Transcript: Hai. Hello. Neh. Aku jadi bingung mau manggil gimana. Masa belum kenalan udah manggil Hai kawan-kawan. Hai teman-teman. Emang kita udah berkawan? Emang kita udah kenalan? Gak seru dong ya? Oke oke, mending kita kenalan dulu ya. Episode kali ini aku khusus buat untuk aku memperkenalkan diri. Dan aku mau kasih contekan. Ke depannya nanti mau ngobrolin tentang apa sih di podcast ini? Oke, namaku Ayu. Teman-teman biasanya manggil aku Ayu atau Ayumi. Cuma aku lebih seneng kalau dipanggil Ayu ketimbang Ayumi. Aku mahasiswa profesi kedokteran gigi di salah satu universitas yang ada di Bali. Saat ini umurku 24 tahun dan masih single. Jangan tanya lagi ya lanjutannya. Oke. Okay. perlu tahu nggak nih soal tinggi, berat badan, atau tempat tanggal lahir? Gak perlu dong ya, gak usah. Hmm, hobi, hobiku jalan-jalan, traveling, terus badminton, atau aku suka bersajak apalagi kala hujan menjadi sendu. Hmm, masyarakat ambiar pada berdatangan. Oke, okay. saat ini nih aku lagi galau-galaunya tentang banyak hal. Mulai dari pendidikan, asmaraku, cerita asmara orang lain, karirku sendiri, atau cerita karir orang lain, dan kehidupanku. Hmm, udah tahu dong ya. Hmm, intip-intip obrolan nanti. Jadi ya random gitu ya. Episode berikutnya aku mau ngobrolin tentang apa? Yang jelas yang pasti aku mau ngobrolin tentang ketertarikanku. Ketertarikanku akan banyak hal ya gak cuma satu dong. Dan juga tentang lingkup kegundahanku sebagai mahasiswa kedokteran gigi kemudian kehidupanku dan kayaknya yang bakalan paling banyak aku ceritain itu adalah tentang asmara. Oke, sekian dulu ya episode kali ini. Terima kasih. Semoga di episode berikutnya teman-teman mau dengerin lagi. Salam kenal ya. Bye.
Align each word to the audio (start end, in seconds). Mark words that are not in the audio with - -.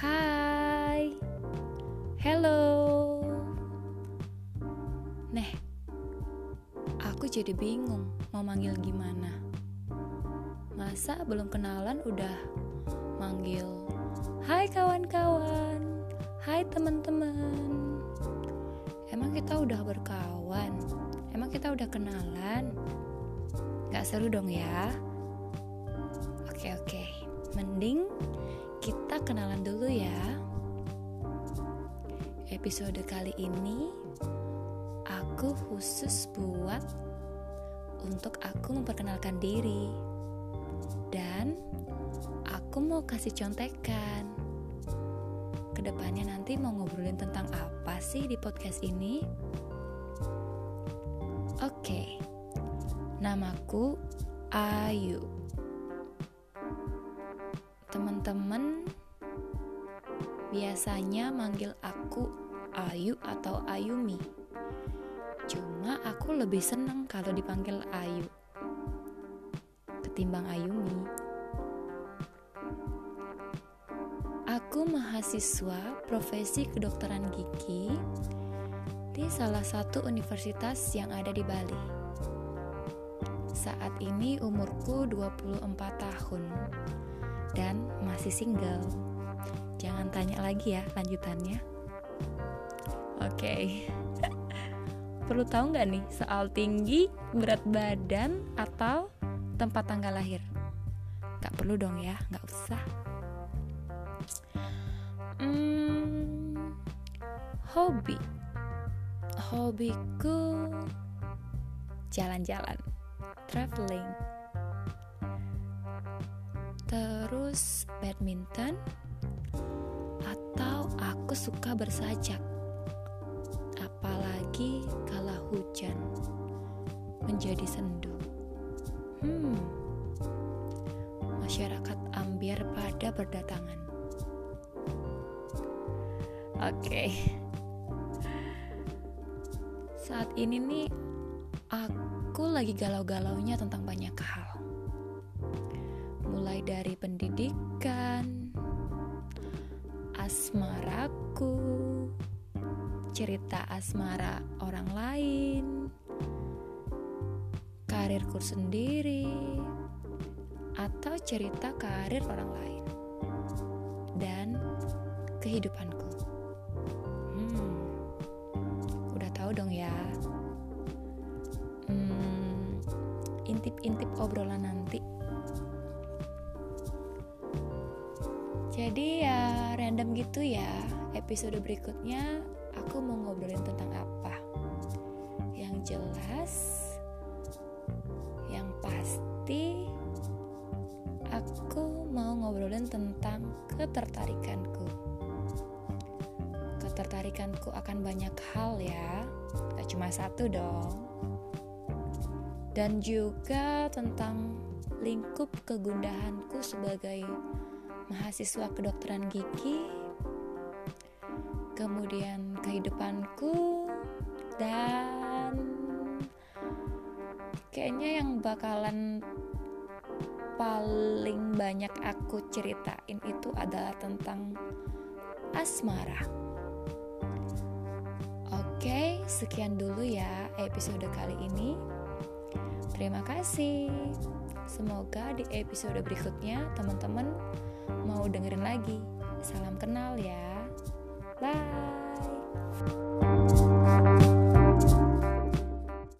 Hai. 0.00 1.12
Hello. 2.16 3.20
Neh. 5.28 5.52
Aku 7.04 7.28
jadi 7.28 7.52
bingung 7.52 8.08
mau 8.32 8.40
manggil 8.40 8.72
gimana. 8.80 9.28
Masa 10.72 11.20
belum 11.28 11.52
kenalan 11.52 12.00
udah 12.08 12.32
manggil 13.20 13.68
Hai 14.40 14.72
kawan-kawan. 14.72 15.84
Hai 16.40 16.64
teman-teman. 16.72 18.00
Emang 19.12 19.36
kita 19.36 19.60
udah 19.60 19.84
berkawan? 19.84 20.80
Emang 21.36 21.52
kita 21.52 21.76
udah 21.76 21.88
kenalan? 21.92 22.72
Gak 23.92 24.08
seru 24.08 24.32
dong 24.32 24.48
ya? 24.48 24.96
Oke 26.48 26.72
oke, 26.72 27.04
mending 27.52 28.08
kita 28.80 29.20
kenalan 29.28 29.60
dulu 29.60 29.92
ya. 29.92 30.40
Episode 32.48 33.04
kali 33.04 33.36
ini 33.36 33.92
aku 35.04 35.52
khusus 35.68 36.24
buat 36.32 36.80
untuk 38.00 38.40
aku 38.40 38.80
memperkenalkan 38.80 39.36
diri. 39.36 39.92
Dan 41.12 41.60
aku 42.48 42.80
mau 42.80 43.04
kasih 43.04 43.36
contekan. 43.36 44.24
Ke 45.76 45.84
depannya 45.84 46.32
nanti 46.32 46.56
mau 46.56 46.72
ngobrolin 46.72 47.20
tentang 47.20 47.52
apa 47.52 48.00
sih 48.00 48.24
di 48.24 48.40
podcast 48.40 48.80
ini? 48.80 49.20
Oke, 51.60 52.16
namaku 53.20 54.00
Ayu. 54.56 55.39
Teman-teman 57.90 58.86
biasanya 60.54 61.34
manggil 61.34 61.74
aku 61.82 62.30
Ayu 62.70 63.18
atau 63.18 63.66
Ayumi. 63.66 64.18
Cuma 65.50 65.98
aku 66.06 66.38
lebih 66.38 66.62
seneng 66.62 67.10
kalau 67.10 67.34
dipanggil 67.34 67.82
Ayu 67.90 68.30
ketimbang 70.10 70.42
Ayumi. 70.50 71.06
Aku 74.50 74.82
mahasiswa 74.84 76.02
profesi 76.10 76.66
kedokteran 76.66 77.30
gigi 77.30 77.88
di 79.14 79.24
salah 79.30 79.62
satu 79.62 80.02
universitas 80.06 80.78
yang 80.92 81.14
ada 81.14 81.30
di 81.30 81.40
Bali. 81.40 81.82
Saat 83.54 83.96
ini 84.02 84.36
umurku 84.42 85.06
24 85.06 85.62
tahun 85.78 86.42
dan 87.54 87.86
masih 88.04 88.32
single. 88.32 88.84
Jangan 89.80 90.12
tanya 90.12 90.38
lagi 90.44 90.76
ya 90.76 90.84
lanjutannya. 90.94 91.58
Oke. 93.20 93.34
Okay. 93.36 93.64
perlu 95.30 95.46
tahu 95.46 95.70
nggak 95.70 95.86
nih 95.94 96.04
soal 96.10 96.50
tinggi, 96.50 97.06
berat 97.30 97.62
badan, 97.62 98.42
atau 98.58 99.06
tempat 99.54 99.86
tanggal 99.86 100.10
lahir? 100.10 100.42
Gak 101.38 101.54
perlu 101.54 101.78
dong 101.78 102.02
ya, 102.02 102.18
gak 102.34 102.42
usah. 102.50 102.82
Hmm, 105.38 106.74
hobi, 107.70 108.18
hobiku 109.38 110.66
jalan-jalan, 112.10 112.76
traveling, 113.46 114.04
terus 116.90 117.86
badminton, 118.02 118.74
atau 120.26 120.90
aku 120.98 121.38
suka 121.38 121.78
bersajak 121.78 122.42
apalagi 123.78 124.82
kala 125.06 125.38
hujan 125.54 125.94
menjadi 127.22 127.62
sendu. 127.62 128.10
Hmm, 129.22 129.54
masyarakat 131.38 131.98
ambiar 132.18 132.58
pada 132.74 133.14
berdatangan. 133.14 133.78
Oke, 136.58 136.74
okay. 136.82 137.10
saat 140.02 140.26
ini 140.34 140.58
nih 140.58 140.86
aku 141.70 142.50
lagi 142.50 142.74
galau-galaunya 142.74 143.54
tentang 143.54 143.86
banyak 143.86 144.12
hal. 144.18 144.69
Mulai 146.30 146.62
dari 146.62 146.94
pendidikan, 146.94 148.54
asmaraku, 150.14 151.58
cerita 153.10 153.66
asmara 153.66 154.38
orang 154.62 154.88
lain, 154.94 155.64
karirku 157.90 158.38
sendiri, 158.38 159.26
atau 160.78 161.18
cerita 161.18 161.74
karir 161.74 162.22
orang 162.30 162.50
lain, 162.54 162.84
dan 164.22 164.46
kehidupanku. 165.42 166.08
Hmm, 167.34 168.06
udah 169.18 169.30
tahu 169.34 169.50
dong 169.50 169.74
ya. 169.74 169.90
Hmm, 171.90 172.78
intip-intip 173.50 174.08
obrolan 174.14 174.62
nanti. 174.62 175.09
Jadi 178.90 179.22
ya 179.22 179.70
random 179.78 180.18
gitu 180.18 180.42
ya. 180.42 180.66
Episode 181.14 181.62
berikutnya 181.62 182.42
aku 182.74 182.98
mau 182.98 183.14
ngobrolin 183.22 183.62
tentang 183.62 183.86
apa? 183.94 184.34
Yang 185.54 185.94
jelas 185.94 186.52
yang 188.50 188.66
pasti 188.82 189.86
aku 191.30 192.10
mau 192.10 192.34
ngobrolin 192.34 192.90
tentang 192.90 193.46
ketertarikanku. 193.78 194.90
Ketertarikanku 196.82 197.70
akan 197.70 198.02
banyak 198.02 198.34
hal 198.50 198.74
ya 198.82 199.22
gak 199.78 199.86
cuma 199.86 200.10
satu 200.10 200.50
dong. 200.50 200.90
Dan 202.74 202.98
juga 202.98 203.86
tentang 203.94 204.58
lingkup 204.98 205.54
kegundahanku 205.62 206.58
sebagai 206.58 207.22
mahasiswa 208.10 208.66
kedokteran 208.74 209.30
gigi 209.30 209.86
kemudian 211.78 212.58
kehidupanku 212.60 213.86
dan 214.60 215.56
kayaknya 217.72 218.20
yang 218.20 218.42
bakalan 218.42 219.24
paling 220.60 221.56
banyak 221.56 221.88
aku 222.04 222.44
ceritain 222.52 223.16
itu 223.24 223.48
adalah 223.56 223.96
tentang 223.96 224.52
asmara. 225.56 226.20
Oke, 228.52 229.24
sekian 229.24 229.80
dulu 229.80 230.04
ya 230.04 230.52
episode 230.60 231.08
kali 231.16 231.32
ini. 231.48 231.80
Terima 232.92 233.24
kasih. 233.24 233.88
Semoga 234.68 235.32
di 235.32 235.48
episode 235.56 235.96
berikutnya 236.04 236.68
teman-teman 236.76 237.32
mau 238.06 238.26
dengerin 238.28 238.62
lagi. 238.62 238.98
Salam 239.40 239.76
kenal 239.80 240.16
ya. 240.20 240.64
Bye. 241.40 241.58